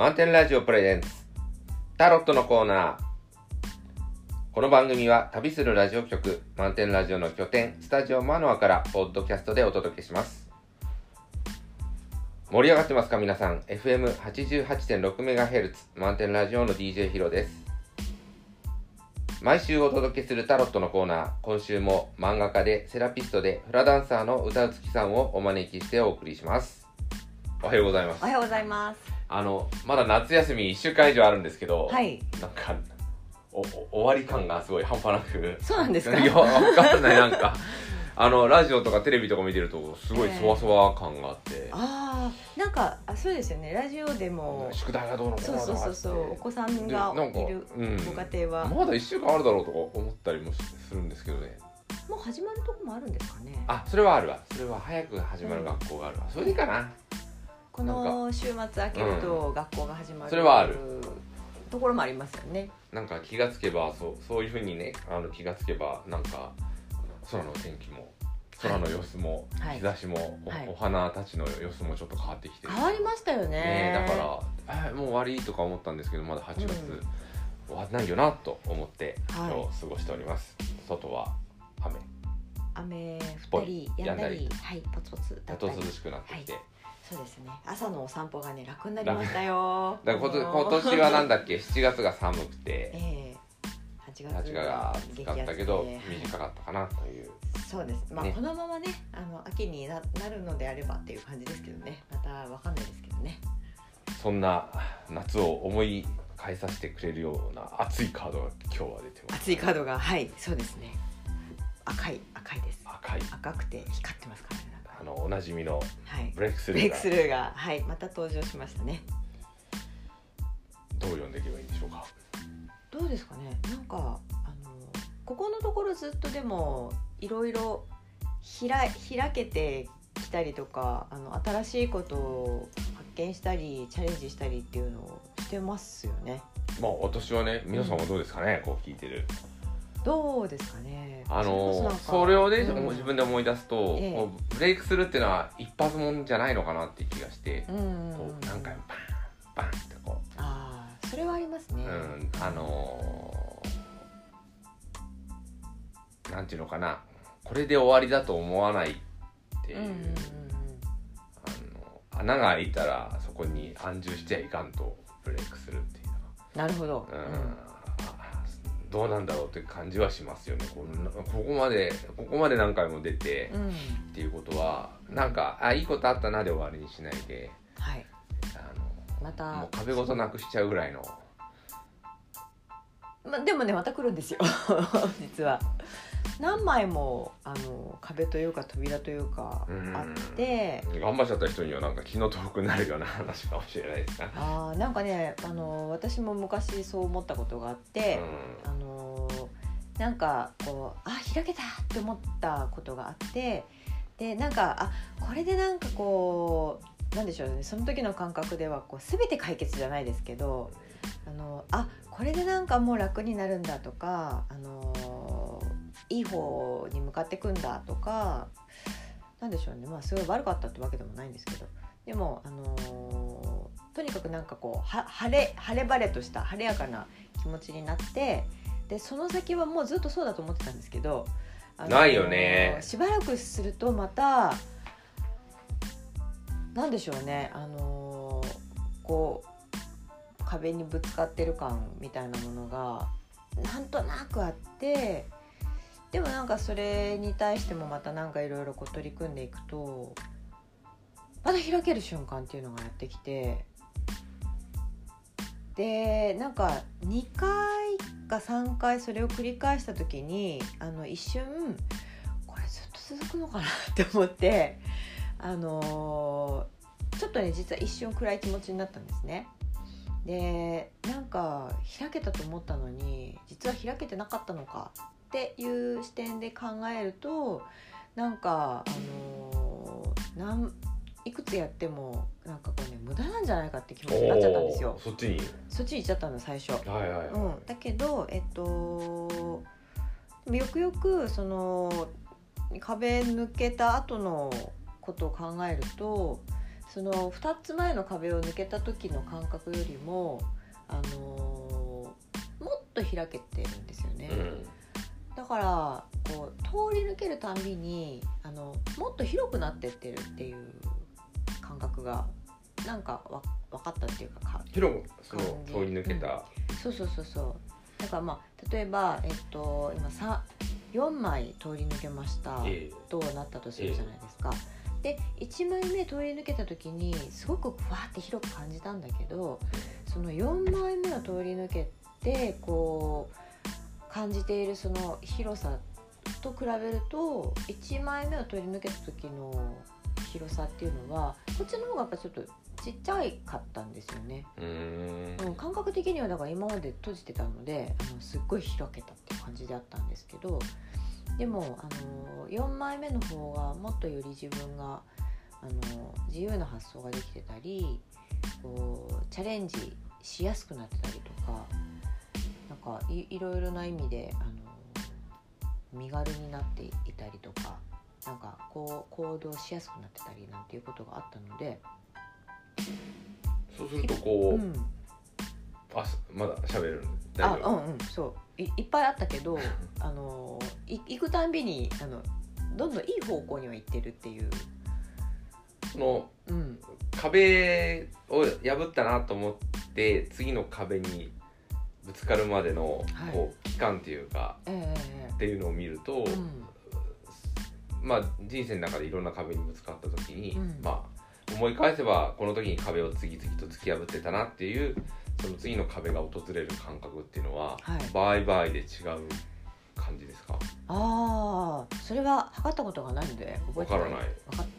[0.00, 1.08] 満点ラジオプレゼンツ。
[1.98, 2.96] タロットのコーナー。
[4.50, 10.48] この番組は旅するラジオ局満点ラジオの拠点スタジオマノアからポッドキャストでお届けします。
[12.50, 17.52] 盛り上がってますか皆さん？FM88.6MHz 満点ラジオの DJ ヒロです。
[19.42, 21.32] 毎週お届けするタロットのコーナー。
[21.42, 26.79] 今週も漫画家でセラピストでフラダンサーの歌うつきさんをお招きしてお送りします。
[27.62, 29.00] おはようございますおはようございます。
[29.28, 32.20] あのまだ夏休み1週間以上あるんですけど、はい。
[32.40, 32.74] なんか
[33.52, 36.18] おお終わり感がすごい半端なくそうなんですか？
[36.18, 37.54] いやわかんないなんか
[38.16, 43.72] あのラジオとかテレビとか見てるとすごいええそわそわ感があって、ああ、なんかあそうですよね。
[43.72, 44.68] ラジオでも。
[44.72, 46.32] 宿題がどうのこうのそうそうそうそう。
[46.32, 51.56] お子さんがいるうんご家庭は、まだ1週間あるだろうとか思ったりもしするんですけどね
[52.08, 53.62] もう始まるとこもあるんですかね？
[53.68, 56.90] あそれはあるわそれは早く始まる学校があるわ、それでいいかな
[57.72, 60.30] この週末明けると学校が始まる。
[60.30, 60.76] それはある。
[61.70, 62.70] ところもありますよね。
[62.92, 66.52] なんか気がつけばそうそういうふうにねあの気がつけばなんか
[67.30, 68.12] 空の天気も
[68.60, 69.76] 空の様子も、はい。
[69.76, 70.68] 日差しも、おはい。
[70.68, 73.48] お花たちの様子もちょっと変わってきて変わりましたよね。
[73.48, 77.00] ねだからえもう終わりとか思ったんですけどまだ8月、うん。
[77.68, 79.72] 終わらないよなと思って今はい。
[79.72, 81.32] 日過ごしております、外は
[81.80, 81.94] 雨。
[82.74, 83.18] 雨
[83.52, 85.72] 降ったりやんだり、はい、ポツポツだやっったり。
[85.72, 86.54] と涼しくなってきて、
[87.10, 87.50] そうですね。
[87.66, 89.98] 朝のお散歩がね楽になりましたよ。
[90.04, 92.92] だから今年はなんだっけ？7月が寒くて。
[92.94, 93.36] ええ。
[94.10, 97.30] 8月8月が暑かったけど短かったかなという。
[97.68, 98.12] そうです。
[98.12, 98.32] まあ、ね。
[98.32, 102.00] このままねあの秋にななるのであればっていう感じですけどね。
[102.12, 103.40] またわかんないですけどね。
[104.22, 104.68] そんな
[105.08, 110.94] 夏を思い返させてくれるような熱いカードが今日は出てます熱いカードがはいそうですね。
[111.84, 112.80] 赤い赤いです。
[112.84, 113.20] 赤い。
[113.32, 115.80] 赤くて光ってますからねあのおなじみの
[116.20, 116.32] はい。
[116.34, 116.94] ブレイクスルーが。
[116.94, 117.52] クスルーが。
[117.56, 117.80] はい。
[117.84, 119.02] また登場しましたね。
[120.98, 122.04] どう読んでいけばいいんでしょうか？
[122.90, 123.56] どうですかね？
[123.70, 124.18] なんかあの
[125.24, 127.86] ここのところずっとでもいろいろ
[128.60, 136.42] 開開けてきたりとかあの新しいことを発見したりチャレンジしたりっていうのをしてますよね。
[136.82, 139.24] まあ私はね皆さんはどうですかね、こう聞いてる。
[140.04, 141.09] どうですかね？
[141.32, 148.96] あのそれをね、うん自分で思い出すと、ええブレイクするっていうのは一発もんじゃないのかなっていう気がして、うんこう何回もバン
[149.56, 153.70] バンってこああそれはありますね、う、うん、あのー
[156.32, 157.00] なんていうのかな。
[157.44, 158.94] これで終わりだと思わないっ
[159.66, 160.04] ていう、うんうんうんうん。
[162.12, 167.18] あの穴が開いたらそこに安住しちゃいかんとブレイクするっていうなるほど、うん。
[167.18, 167.24] うん
[168.90, 170.64] どうなんだろうって感じはしますよね。
[170.74, 173.68] このここまでここまで何回も出て、うん。
[173.68, 173.72] っ
[174.12, 177.50] ていうことはなんかあいいことあったなで終わりにしないで。
[177.78, 178.04] はい。
[178.56, 178.84] あの
[179.22, 181.02] またもう壁ごとなくしちゃうぐらいの。
[183.24, 184.40] まあ、でもねまた来るんですよ。
[185.20, 185.60] 実は
[186.40, 189.96] 何枚もあの壁というか扉というかうん。
[189.96, 190.06] あっ
[190.36, 190.82] て。
[190.94, 194.30] 頑張っちゃった人にはなんか気の遠くなるような話かもしれないですね。
[194.36, 198.20] あーなんかねあの私も昔そう思ったことがあって、
[198.64, 199.28] あの
[199.98, 203.64] なんかこうあ開けたって思ったことがあって
[204.16, 206.80] でなんかあこれでなんかこ
[207.12, 210.70] うなんでしょうねその時の感覚ではこう全て解決じゃないですけど
[211.26, 214.92] あのあこれでなんかもう楽になるんだとかあの
[216.10, 218.48] いい方に向かっていくんだとか
[219.40, 219.86] なんでしょうね。
[219.86, 221.66] まあすごい悪かったってわけでもないんですけど。
[222.04, 227.06] でもあのとにかくなんかこうは晴れ晴れ晴れとした晴れやかな
[227.42, 228.44] 気持ちになって
[228.88, 231.26] でその先はもうずっとそうだと思ってたんですけど、
[231.76, 232.78] あのないよね。
[232.80, 234.54] しばらくするとまた
[236.74, 237.50] なんでしょうね。
[237.54, 238.42] あの
[239.04, 243.08] こう壁にぶつかってる感みたいなものが
[243.62, 245.26] なんとなくあって
[246.10, 250.14] でもなんかそれに対してもまたなんかいろいろこう取り組んでいくと
[251.44, 253.64] また開ける瞬間っていうのがやってきて
[255.76, 257.48] でなんか2回
[258.28, 261.42] か3回それを繰り返した時にあの一瞬
[262.46, 264.78] これずっと続くのかなって思って
[265.38, 266.80] あのー
[267.18, 269.46] ちょっとね実は一瞬暗い気持ちになったんですね。
[270.24, 274.90] でなんか開けたと思ったのに実は開けてなかったのか
[275.30, 277.62] っていう視点で考えると
[278.16, 280.72] なんかあのーなん
[281.24, 284.98] いくつやってもなんかこうね無駄なんじゃないかって気持ちになっちゃったんですよ。
[285.04, 285.40] そっちに？
[285.68, 286.72] そっちに行っちゃったの最初。
[286.88, 289.62] はいはいはい、うん、だけどえっと
[290.50, 292.08] よくよくその
[292.80, 294.50] 壁抜けた後の
[295.00, 296.40] ことを考えると
[296.88, 300.40] その2つ前の壁を抜けた時の感覚よりも、
[300.88, 304.28] あのーもっと開けてるんですよね。
[304.32, 304.66] うん
[305.40, 306.04] だから
[306.34, 310.58] こう通り抜けるたんびにあのもっと広くなってってるっていう
[311.62, 312.26] 感覚が
[312.86, 313.40] なんかわ
[313.70, 316.44] 分かったっていうかか広くそ通り抜けた、
[316.82, 317.56] そうそうそうそ
[317.98, 318.02] う。
[318.02, 320.42] だからまあ例えば、えっと、今さ
[320.92, 322.94] 4枚通り抜けましたええ。
[323.08, 324.50] となったとするじゃないですか。
[325.00, 329.58] で1枚目通り抜けた時にすごくふわって広く感じたんだけど
[330.12, 331.90] その4枚目を通り抜け
[332.22, 333.49] てこう
[334.12, 335.78] 感じているその広さ
[336.42, 339.74] と比べると1枚目を通り抜けた時の
[340.32, 342.42] 広さっていうのはこっちの方がやっぱちょっと
[342.82, 344.44] ちっちゃいかったんですよね。
[344.56, 350.58] うーんうん、感覚的にはだから今まで閉じてたのであのすっごい開けたっていう感じであったんですけど
[351.36, 351.88] でもあ
[352.42, 355.02] の4枚目の方がもっとより自分が
[355.62, 358.00] あの自由な発想ができてたり
[358.62, 361.66] こうチャレンジしやすくなってたりとか
[362.80, 364.50] かいいろいろな意味であの
[365.92, 367.78] 身軽になっていたりとか
[368.26, 371.80] なんかこう行動しやすくなってたりなんていうことがあったので。
[373.76, 374.74] そうするとこう、うん。
[375.94, 377.04] あすまだ喋る
[377.38, 378.62] あうんうんそう。
[378.62, 379.58] いいっぱいあったけど
[379.98, 382.22] あのい行くたんびにあの
[382.76, 384.50] どんどんいい方向には行ってるっていう、
[385.92, 386.78] そのうん、
[387.16, 391.32] 壁を破ったなと思って次の壁に
[392.10, 393.32] ぶつかるまでのはい。
[393.32, 394.96] こう期間っていうかえ
[395.32, 396.26] っていうのを見ると、
[398.02, 400.80] まあ人生の中でいろんな壁にぶつかった時に、うん。
[400.82, 404.94] まあ思い返せばこの時に壁を次々と突き破ってたなっていう
[405.40, 408.00] その次の壁が訪れる感覚っていうのは、はい。
[408.12, 408.86] 場合場合で違う
[409.96, 410.54] 感じですか？
[410.88, 414.18] ああそれは測ったことがないので覚えてわからない。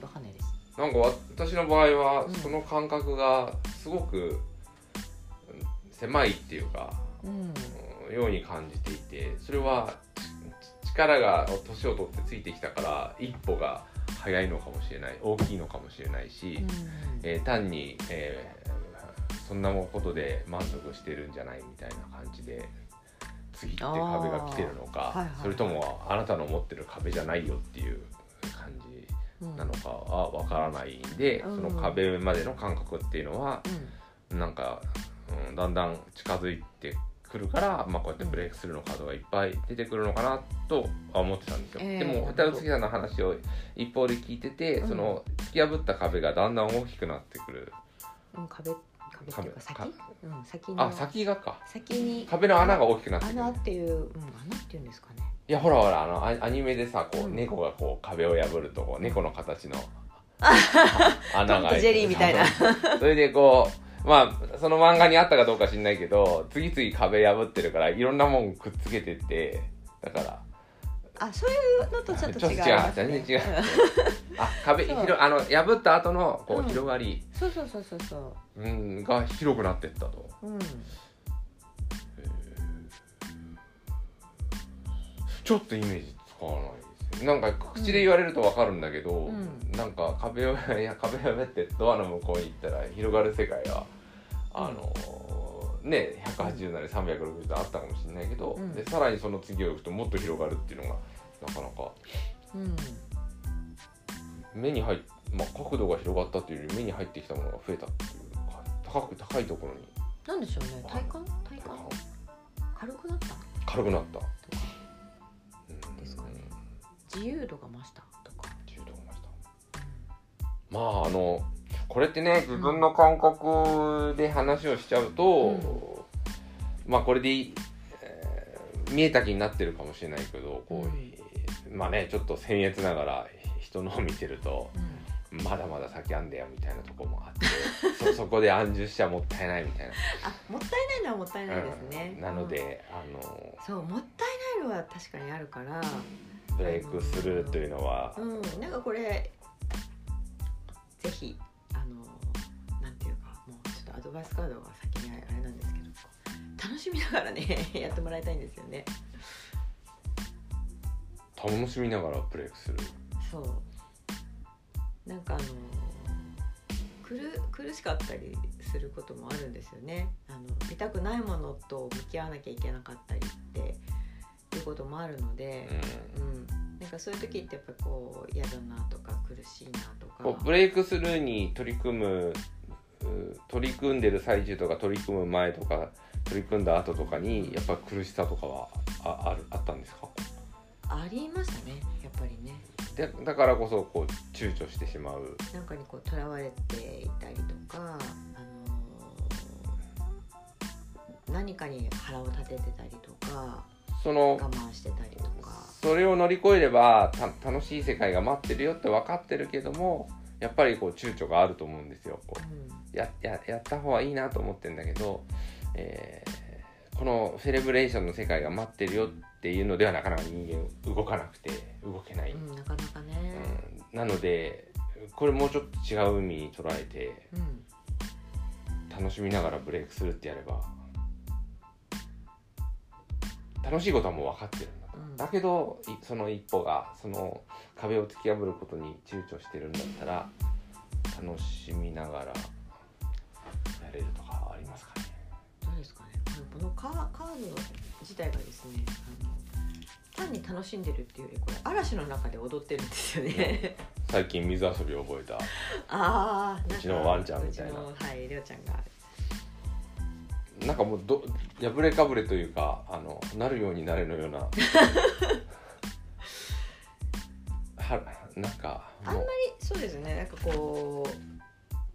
[0.04, 0.54] わかんないです。
[0.78, 2.34] なんか私の場合はうん。
[2.34, 4.40] その感覚がすごくうん
[5.92, 6.94] 狭いっていうか、
[8.14, 9.94] ように感じていてそれは
[10.84, 13.84] ち力が年を取ってついてきたから一歩が
[14.20, 16.68] 早いのかもしれない大きいのかもしれないし、うん。
[17.24, 18.62] えー単に、えー
[19.48, 22.70] そんなことで満足してるんじゃないみたいな感じで
[23.52, 25.42] 次って壁が来てるのか、はいはいはい。
[25.42, 28.00] それともあなたの持ってる壁じゃないよっていう
[28.58, 29.08] 感じ
[29.42, 31.56] うんなのかはわからないんで、うん。
[31.58, 33.62] その壁までの感覚っていうのは
[34.32, 34.40] うん。
[34.40, 34.82] なんか、
[35.50, 36.96] うん、だんだん近づいて
[37.32, 42.00] くるから、まあ、こうやってブレイクスルーのカードがいっぱい出てくるのかなとは思ってたんですよ、ええ。
[42.00, 43.36] でも歌う月さんの話を
[43.76, 44.90] 一方で聞いてて、うん。
[44.90, 47.72] その突き破った壁がだんだん大きくなってくる。
[48.38, 49.76] うん壁壁っていうか先？
[49.76, 49.92] 壁
[50.24, 50.84] うん先の。
[50.84, 51.60] あ先がか。
[51.66, 52.28] 先に。
[52.30, 53.42] 壁の穴が大きくなってくる。
[53.42, 55.24] 穴っていう、うん、穴っていうんですかね。
[55.48, 57.36] いやほらほらあのアアニメでさこう、うん。
[57.36, 59.78] 猫がこう壁を破るとこう猫の形の
[61.34, 62.46] 穴トムとジェリーみたいな。
[63.00, 69.62] それでこうまあその漫画にあったかどうか知んないけど次々壁破ってるからいろんなもんくっつけてって
[70.02, 70.42] だから。
[71.24, 71.56] あそうい
[71.88, 73.44] うのとちょっと違います、ね、全然違う。
[74.40, 75.02] あ壁そう。
[75.02, 76.68] 広あの破った後のこううん。
[76.68, 78.68] 広がり、うんそうそうそうそうそう。
[78.68, 80.30] ん、が広くなってったと。
[80.42, 80.60] ううん
[85.44, 86.56] ちょっとイメージつかない
[87.12, 87.28] ですね。
[87.28, 89.72] なんか口で言われるとわかるんだけど、うん。
[89.74, 93.86] なんか壁をいや壁を破ってドアの向こうに行ったら広がる世界は
[94.54, 94.94] あの
[95.84, 98.74] ね180なり360度あったかもしれないけど、うん。
[98.74, 100.96] でさらにその次を行くともっと広がるっていうのが
[101.48, 101.92] なかなか
[102.56, 102.76] うん
[104.54, 105.00] 目に入っ
[105.34, 109.88] まあ角度が広がったっていうより目に入ってきたものが増えたっていうか高く高いところに。
[110.28, 110.84] なんでしょうね。
[110.88, 111.26] 体感？
[111.50, 111.78] 体感？
[112.76, 113.28] 軽くなった？
[113.66, 114.20] 軽くなった。
[114.20, 116.30] ですかね。
[117.14, 119.80] 自由度が増したとか、っていうと思いました。
[120.70, 121.42] まああの
[121.92, 125.58] これってね自分の感覚で話をしちゃうと、
[126.88, 126.92] うん。
[126.92, 127.54] まあこれでいい、
[128.02, 131.78] えー見えた気になってるかもしれないけどこう、うん。
[131.78, 133.28] まあねちょっと僭越ながら
[133.60, 134.72] 人のを見てると
[135.32, 135.44] うん。
[135.44, 137.46] まだまだ先あんだよみたいなとこもあって
[138.06, 139.94] そ そこで安住しちゃもったいないみたいな。
[140.24, 142.22] あもったいないのはもったいないですね、うん。
[142.22, 144.28] なので、あのうんそうもったい
[144.62, 145.82] ないのは確かにあるから。
[146.58, 148.42] ブレイクスルーというのは、うん。
[148.62, 149.32] なんかこれ
[151.00, 151.51] ぜひあ
[151.92, 152.06] の
[152.82, 155.86] なんていうかもうちょっとアドバイスカードが先にあれなんですけど
[156.64, 158.86] 楽しみながらね やってもらいたいんですよね。
[161.44, 162.78] 楽しみながらブレイクする。
[163.32, 165.10] そう。
[165.10, 165.44] なんかあの
[167.04, 167.20] 苦
[167.52, 170.08] 苦しかったりすることもあるんですよね。
[170.30, 173.76] あの見たくないものと向き合わなきゃいけなかったりって
[174.56, 175.68] いうこともあるので、
[176.18, 180.24] うんなんかそういう時ってやっぱこう嫌だなとか苦しいなとか。
[180.44, 182.34] ブレイクスルーに取り組む
[183.48, 185.90] 取り組んでる最中とか取り組む前とか
[186.26, 188.68] 取り組んだ後とかにやっぱ苦しさとかは
[189.04, 190.08] ああるあったんですか？
[190.90, 192.54] ありましたねやっぱりね。
[192.96, 195.38] でだからこそこう躊躇してしまう。
[195.54, 198.02] なんかにこうとらわれていたりとか、あのー
[201.32, 203.64] 何かに腹を立ててたりとか
[204.04, 205.52] その我慢してたりとか。
[205.82, 212.20] それを乗り越えればた楽しい世界が待ってるよって分かってるけどもやっぱりこう躊躇があると思うんですよ。
[212.28, 212.98] こううん。
[212.98, 215.24] やややった方がいいなと思ってるんだけど、
[215.76, 216.52] えー
[217.02, 220.48] このセレブレーションの世界が待ってるよっていうのではなかなか人
[220.86, 221.50] 間動かなくて
[221.84, 223.34] 動けない、うん、なかなかね、
[223.92, 223.98] うん。
[223.98, 224.72] なので
[225.16, 229.02] これもうちょっと違う意味に捉えてうん。
[229.04, 230.62] 楽しみながらブレイクするってやれば
[233.64, 235.18] 楽しいことはもう分かってるんだと、うん。
[235.18, 237.42] だけどいその一歩がその
[237.76, 240.30] 壁を突き破ることに躊躇してるんだったら
[241.22, 242.34] 楽しみながらや
[243.94, 245.06] れるとかはありますかね。
[245.66, 246.10] どうですかね。
[246.54, 247.36] このカーカード
[248.02, 248.84] 自体がですね
[250.16, 253.76] 単に楽しんでるっていうよりこれ嵐の中で踊ってるんですよね、
[254.10, 255.38] 最近水遊びを覚えた。
[255.90, 257.80] あうちのワンちゃんみたいな。
[257.80, 258.74] はいりょうちゃんが
[260.66, 261.24] なんかもうど
[261.60, 264.40] 破れかぶれというかあのなるようになれのような。
[267.78, 268.02] は
[268.36, 269.28] なんかあんまり
[269.60, 270.16] そうですね。
[270.16, 271.10] なんかこう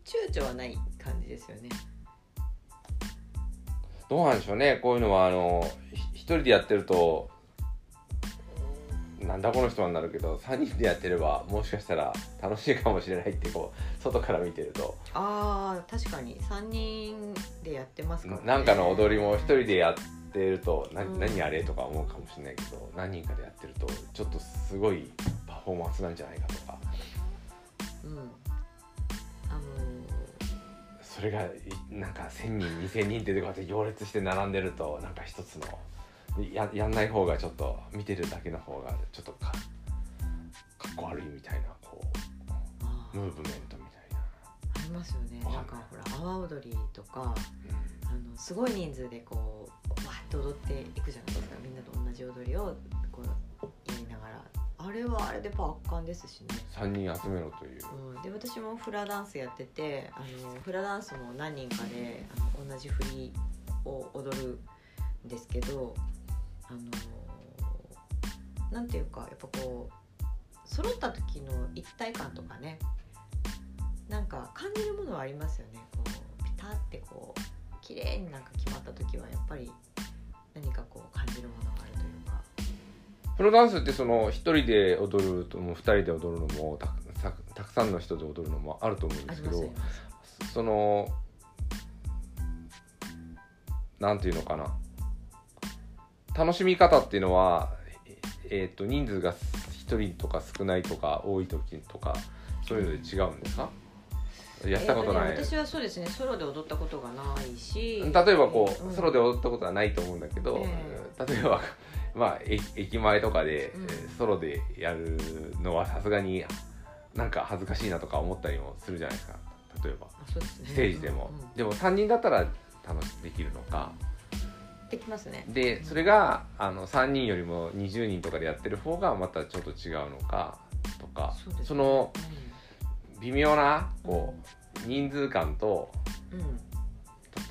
[0.04, 1.68] 躊躇はない感じですよね。
[4.08, 4.78] どうなんでしょうね。
[4.82, 7.30] こういうのはあのひ一人でやってると
[9.26, 14.96] なんだこの人はなるけど3人でやってればもしかしたら楽しいかもしれないってこう外から見てると。
[15.14, 16.40] あー確かに。
[16.40, 19.94] 3人でやってますから、ね、なんかの踊りも一人でやっ
[20.32, 21.18] てるとな、うん。
[21.18, 25.10] 何あれとか思うかもしれないけど何人かでやってるとちょっとすごい
[25.46, 26.78] パフォーマンスなんじゃないかとか。
[28.04, 28.18] うん。
[28.18, 28.30] あの
[31.02, 31.48] それがい
[31.90, 35.66] なんか1,000人2,000人ってこうやって行列して並んでるとなんか一つの
[36.52, 39.52] ややんない方がちょっと見てるだけの方がちょっとか
[40.78, 42.00] かっこ悪いみたいなこ
[43.14, 45.40] うムーブメントみたいな、ありますよね。
[45.42, 47.34] なんかほら阿波踊りとか
[48.04, 49.68] あのすごい人数でこ
[50.02, 51.56] うわーって踊っていくじゃないですか。
[51.62, 52.76] みんなと同じ踊りを
[53.10, 53.26] こう
[53.90, 54.42] やりながら。
[54.78, 57.80] あれはあれでやっぱ圧巻ですしね、3人集めろという、
[58.14, 63.32] うん、で私もフラダンスやっててあのフラダンスも何人かであの同じ振り
[63.84, 64.60] を踊る
[65.24, 65.94] んですけど
[66.68, 66.80] あの
[68.72, 70.24] なんていうかやっぱこう
[70.64, 72.78] 揃った時の一体感とかね
[74.08, 75.80] なんか感じるものはありますよね。
[75.96, 76.02] こ
[76.40, 77.40] うピタってこう
[77.80, 79.70] 綺麗になんか決まった時はやっぱり
[80.54, 82.42] 何かこう感じるものがあるというか。
[83.36, 86.86] プロダンスってその1人で踊るとも2人で踊るのもた
[87.20, 89.72] たたくさんの人で踊るのもあると思うんですけど
[90.52, 91.08] その
[93.98, 94.74] なんていうのかな
[96.36, 97.70] 楽しみ方っていうのは、
[98.06, 98.18] え
[98.50, 99.32] えー、と人数が
[99.88, 102.14] 1人とか少ないとか多い時とか
[102.66, 103.68] そういうので違うんですか？
[104.66, 108.00] やったことない、えーとね私はそうですねソロで踊ったことがないし。
[108.00, 108.92] 例えばこう、うん。
[108.92, 111.60] ソロで踊ったことはないと思うんだけど、え例えば、
[112.14, 113.84] まあ、駅駅前とかで、うん。
[113.84, 115.18] えーソロでやる
[115.60, 116.42] のはさすがに
[117.14, 119.36] なんか恥ずかしいなとか思ったりもするじゃないですか。
[119.84, 120.06] 例えば。
[120.06, 120.12] ね。
[120.64, 121.52] ステージでも、うんうん。
[121.54, 122.46] でも3人だったら
[122.88, 123.92] 楽しできるのか
[124.90, 125.44] できますね。
[125.48, 130.58] でそれがあの3人よりも20人とかでやってる方がまたちょっと違うのか
[130.98, 131.34] とか。
[131.42, 131.56] そね。
[131.64, 132.12] その
[133.20, 134.34] 微妙なこ
[134.84, 135.90] う人数感と
[136.32, 136.40] うん。
[136.40, 136.60] うん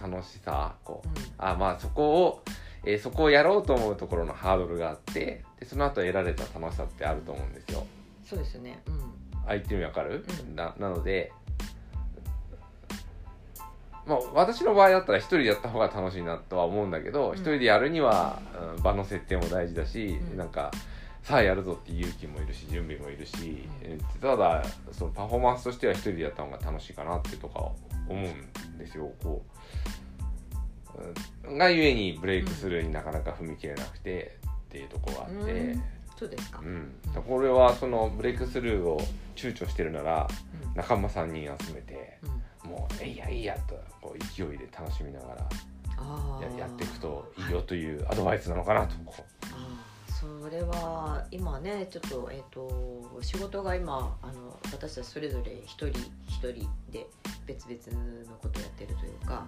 [0.01, 1.07] 楽しさこう。
[1.07, 1.15] うん。
[1.37, 2.43] あまあそこを、
[2.85, 7.85] えーそこをやろうと思うところのハードルがあってでその後得られた楽しさってあると思うんですよ。
[8.23, 8.81] そうですね。
[8.87, 9.13] うん。
[9.47, 10.55] 相手にわかる、うん。
[10.55, 11.31] ななので
[14.05, 17.35] まあ私の場合だったら一人でやった方が楽しいなとは思うんだけどうん。
[17.35, 18.41] 一、人でやるには、
[18.77, 20.37] うん場の設定も大事だし、うん。
[20.37, 20.71] なんか
[21.23, 23.69] さあやるぞっていう勇気もいるし準備もいるし、うん。
[23.81, 27.75] えーただそのパフォーマンスとしては一人でやった方が楽しいかなってとか思
[28.09, 29.43] うんですよこ
[31.45, 31.57] う、うん。
[31.57, 35.83] がゆえにブレイクスルーになかなか踏み切れなくてっていうところがあって、うん。
[36.17, 36.91] そうですか、うん、
[37.27, 39.01] これはそのブレイクスルーを
[39.35, 40.27] 躊躇してるなら
[40.73, 42.34] 仲間3人集めてうんうん
[42.65, 45.49] もう「えいやいいや」とこう勢いで楽しみながら
[46.41, 48.95] ややっていくといいよというアドバイスなのかなと
[50.25, 55.89] それは今ねちょっと,、えー、と仕事が今あの私たちそれぞれ一人
[56.27, 57.05] 一人で
[57.45, 59.45] 別々のことをやってるというか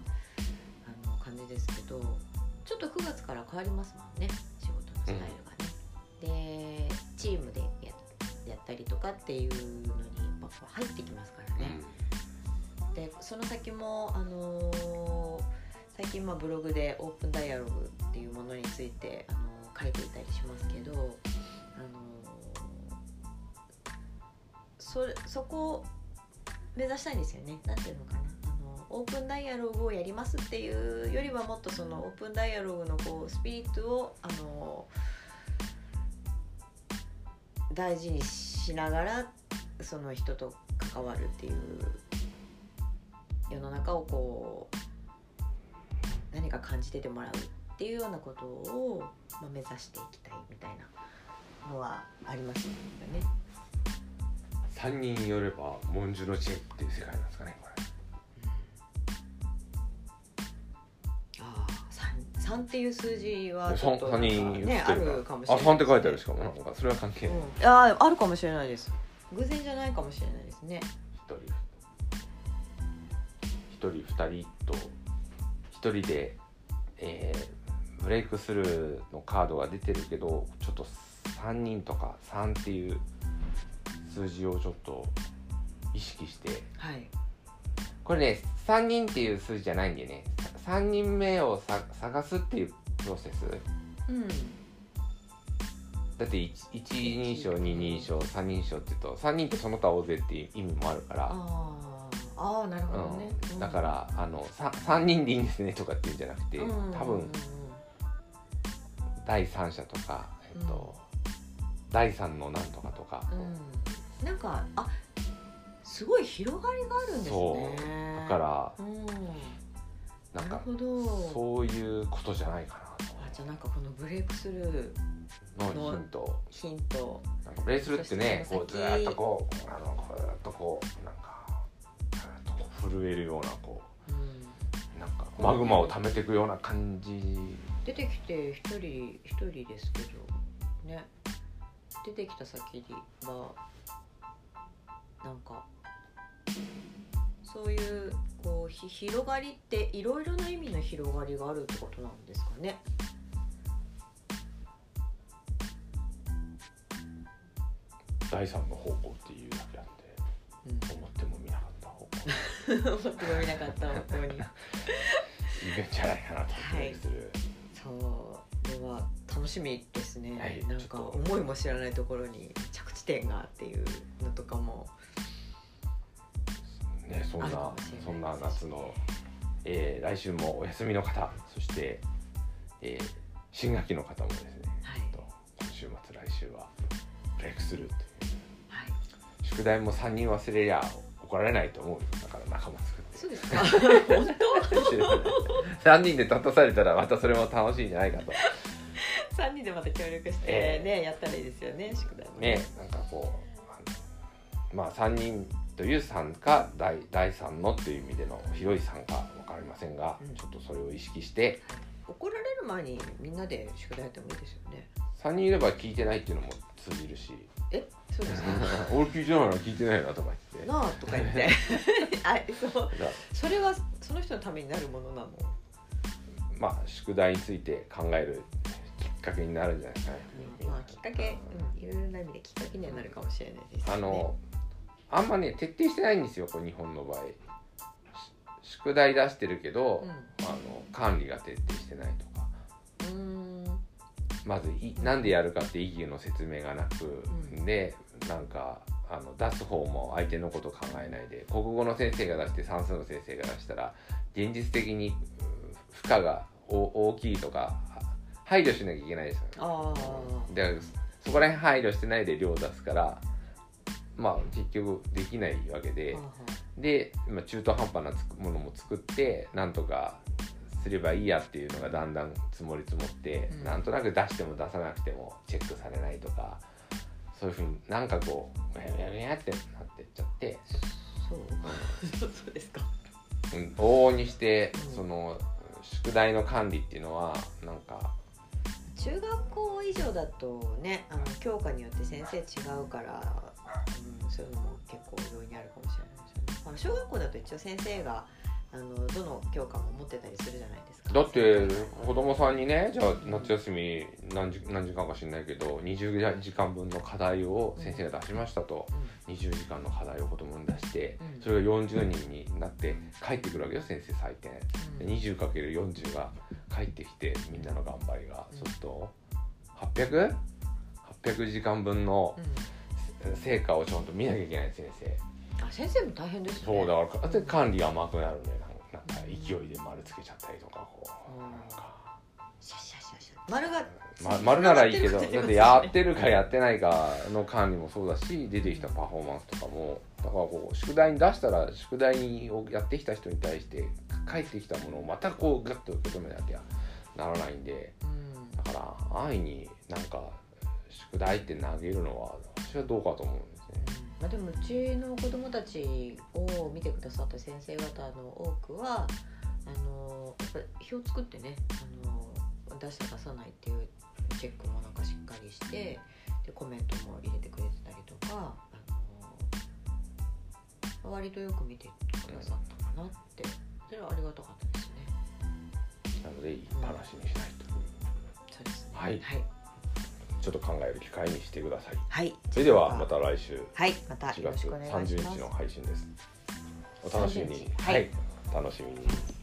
[0.85, 1.99] あの感じですけど
[2.65, 4.27] ちょっと9月から変わりますもんね
[4.59, 6.87] 仕事のスタイルがね。
[6.89, 7.61] でチームで
[8.47, 9.93] やったりとかっていうのにや
[10.47, 11.79] っぱ入ってきますからね。
[11.79, 12.06] うん、
[12.97, 15.41] でその先も、あのー、
[15.95, 21.11] 最近まあブログでオープンダイアログっていうものについて、あのー、書いていたりしますけど、あのー、
[24.79, 25.85] そそこを
[26.75, 27.59] 目指したいんですよね。
[27.67, 34.87] なんていうのかなあのオープンダイアログをやりますっていうよりはもっとそのオープンダイアログのこうスピリットをあの
[37.75, 39.31] 大事にしながら
[39.81, 40.55] その人と
[40.93, 41.53] 関わるっていう
[43.49, 44.75] 世の中をこう
[46.35, 53.21] 何か感じててもらうっていうようなことを、まあ、目指していきたいみたいなのはありますよね。
[54.75, 57.77] 3人よれば文殊の知恵っていう世界なんですかねこれ。
[62.47, 66.39] 3っていう数字はちょっとね、あるかもしれない、ね、あ3って書いてあるしかも。
[66.39, 68.89] なんかそれは関係ない、うん、ああるかもしれないです。
[69.33, 70.79] 偶然じゃないかもしれないですね。
[71.27, 71.66] 1人1
[73.79, 74.73] 人2人と
[75.81, 76.37] 1人で、
[76.99, 80.85] えー、ブレイクスルーのカードが出てるけどちょっと
[81.41, 82.99] 3人とか3っていう
[84.13, 85.05] 数字をちょっと
[85.93, 87.07] 意識して、はい、
[88.03, 90.23] これね3人っていう数字じゃないんでね。
[90.67, 93.45] 3人目をさ探すっていうプロセス、
[94.09, 96.83] うん、だって 1, 1
[97.23, 101.33] 人称2人称3人称って言うと3人ってその他大勢っていう意味もあるから
[102.37, 107.29] ああなるほどね、うん、だからあの 3, 3人でいいんですねとかっていうんじゃなくて、うん、多分
[109.25, 113.23] 第三者とか、えっと、うん、第三のなんとかとか、
[114.21, 114.87] うん、なんかあ
[115.83, 118.19] すごい広がりがあるんですね。
[118.21, 119.05] だから、うん。
[120.31, 120.61] なんか
[121.33, 123.13] そういうことじゃないかなと。
[123.15, 126.41] あじゃあなんかこのブレイクスルーのヒント。
[126.51, 127.23] ヒント。
[127.43, 131.36] なんかブレイクスルーってねこうずっとこうあのこうずっとこうなんか
[132.89, 134.15] 震えるようなこう、う
[134.97, 137.39] ん、なんかマグマを溜めていくような感じ。
[137.85, 140.09] 出てきて一人一人ですけど
[140.85, 141.05] ね。
[142.05, 142.85] 出てきた先
[143.25, 143.51] は
[145.23, 145.65] なんか
[147.43, 152.77] そういうこう広がりっていろいろな意味の広がりがあるってことなんですかね。
[158.29, 161.25] 第三の方向っていうだけあって、うん、思って
[162.67, 164.37] 思ってもみなかった方向に。
[165.67, 166.95] いるんじゃないかなとはい、
[167.73, 168.47] そう。
[168.67, 173.85] では楽しみですね、はい、なんか思いも知らないところに着地点がっていう
[174.21, 174.87] のとかも。
[177.07, 177.71] ね、そんな
[178.03, 178.93] そんな夏の、
[179.63, 182.01] えー、来週もお休みの方そして、
[182.81, 183.03] えー、
[183.53, 184.49] 新学期の方もですね、
[184.83, 186.67] はい、今週末来週は
[187.37, 187.99] ブレイクスルーという、
[188.67, 188.87] はい、
[189.41, 190.83] 宿題も3人忘れりゃ
[191.23, 192.26] 怒られないと思う
[193.55, 194.27] 本
[195.83, 198.31] 当3人で立たされたらまたそれも楽しいんじゃないかと。
[199.35, 202.55] 3人でまた協力してね、えー、やったらいいですよね宿題もね。
[202.55, 203.31] ねなんかこ
[204.73, 211.61] うまあ3人という参加第第3のっていう意味での広い参加分かりませんが、うん、ちょっとそれを意識して。
[212.07, 214.87] 怒られる前にみんなで宿題やってもいいですよね
[215.23, 217.33] 3人いれば聞いてないっていうのも通じるし。
[217.71, 217.87] え？
[218.11, 218.49] そうですか
[218.93, 220.71] 俺聞いてないな聞いてないなとか言って。
[220.71, 221.49] なあとか言って。
[222.23, 222.37] あ
[222.71, 222.89] そう。
[223.33, 225.29] それはその人のためになるものなの？
[226.59, 228.41] まあ宿題について考える
[228.99, 230.19] きっかけになるんじゃないですかね、
[230.65, 231.37] まあきっかけ、
[231.77, 234.35] うん、いろいろな意味できっかけにはなるかもしれないです、ね、あの
[235.11, 237.23] あんまね徹底してないんですよこう日本の場合。
[238.63, 242.36] 宿題出してるけど、うん、あの管理が徹底してないとか
[244.47, 247.93] まずいなんでやるかって意義の説明がなく、うん、で
[248.29, 248.79] なんか
[249.09, 253.93] あの出す方も相手のこと考えないで国語の先生が出して算数の先生が出したら
[254.35, 255.13] 現実的に
[255.91, 257.77] 負荷が大きいとか
[258.45, 259.93] 配慮しなきゃいけないですよ、
[260.49, 260.79] ね、で
[261.25, 263.21] そこら辺配慮してないで量出すから
[264.15, 266.17] まあ結局できないわけで、
[266.77, 270.17] で、まあ、中途半端なものも作ってなんとか
[270.83, 276.57] すればいいやっていうのがだんだん積もり積もって、うん、なんとなく出しても出さなくてもチェックされないとか
[277.39, 279.61] そういうふうになんかこうやややってなっ
[279.95, 280.57] てっちゃって。
[281.29, 282.81] そう、うん、そうですか、
[283.53, 285.37] うん、往々にして、その
[285.81, 287.35] 宿題の管理っていうのは
[287.65, 288.13] なんか
[288.97, 292.41] 中学校以上だとねあの教科によって先生違
[292.81, 293.21] うから
[294.23, 296.97] うん、そういうのも結構容易にあるかもしれないですよね。
[296.97, 298.25] 小学校だと一応先生が
[298.77, 301.13] ああのどの教科も持ってたりするじゃないですか。
[301.13, 301.67] だって
[302.05, 308.87] 子供さんにねじゃあ夏休み何時何時間か知んないけど20時間分の課題を先生が出しましたと、
[309.27, 314.51] うん、20時間の課題を子供に出して、うん、それが40人になって帰ってくるわけよ先生採点、
[314.99, 316.29] うん、20×40 が
[316.73, 319.09] 帰ってきてみんなの頑張りが、うん、そうすると
[321.23, 322.35] 800?800 時間分の
[323.35, 325.17] 成果をちゃんと見なきゃいけない先生。
[325.63, 326.61] あ先生も大変ですね。
[326.65, 328.66] そうだから管理甘くなるんか
[329.27, 331.03] 勢いで丸つけちゃったりとかこ
[331.37, 331.51] う、なん。
[331.69, 331.97] か
[332.59, 333.85] シャシャシャシャ丸が、
[334.23, 343.87] ま、丸ならいいけどだってやってるかやってないかの管理もそうだし出てきたパフォーマンスとかもだからこう宿題に出したら宿題をやってきた人に対して
[344.29, 346.59] 帰ってきたものをまたこうガッと受け止めなきゃ
[347.15, 347.93] ならないんで、
[348.65, 350.21] だから安易になんか
[350.89, 354.06] 宿題って投げるのは私はどうかと思うんですね。
[354.19, 359.07] まあ、でもうちの子どもたちを見てくださった先生方の多くは
[359.65, 363.87] あのやっぱ表を作ってねあの出した出さないっていう
[364.39, 365.99] チェックもなんかしっかりして
[366.45, 368.55] でコメントも入れてくれてたりとか
[368.89, 368.93] あ
[371.03, 373.43] の割とよく見てくださったかなって。
[373.89, 374.95] それはありがたかったですね。
[376.23, 377.81] なのでいい話にしないと、うん、
[378.51, 378.91] そうですね。
[378.93, 379.56] はい、はい
[380.47, 381.95] ちょっと考える機会にしてください。
[382.07, 382.33] はい。
[382.51, 383.61] それではまた来週。
[383.73, 383.93] はい。
[384.07, 386.07] また4月30日の配信です。
[387.03, 387.69] お楽しみに。
[387.79, 388.09] はい、はい、
[388.53, 389.36] 楽しみに。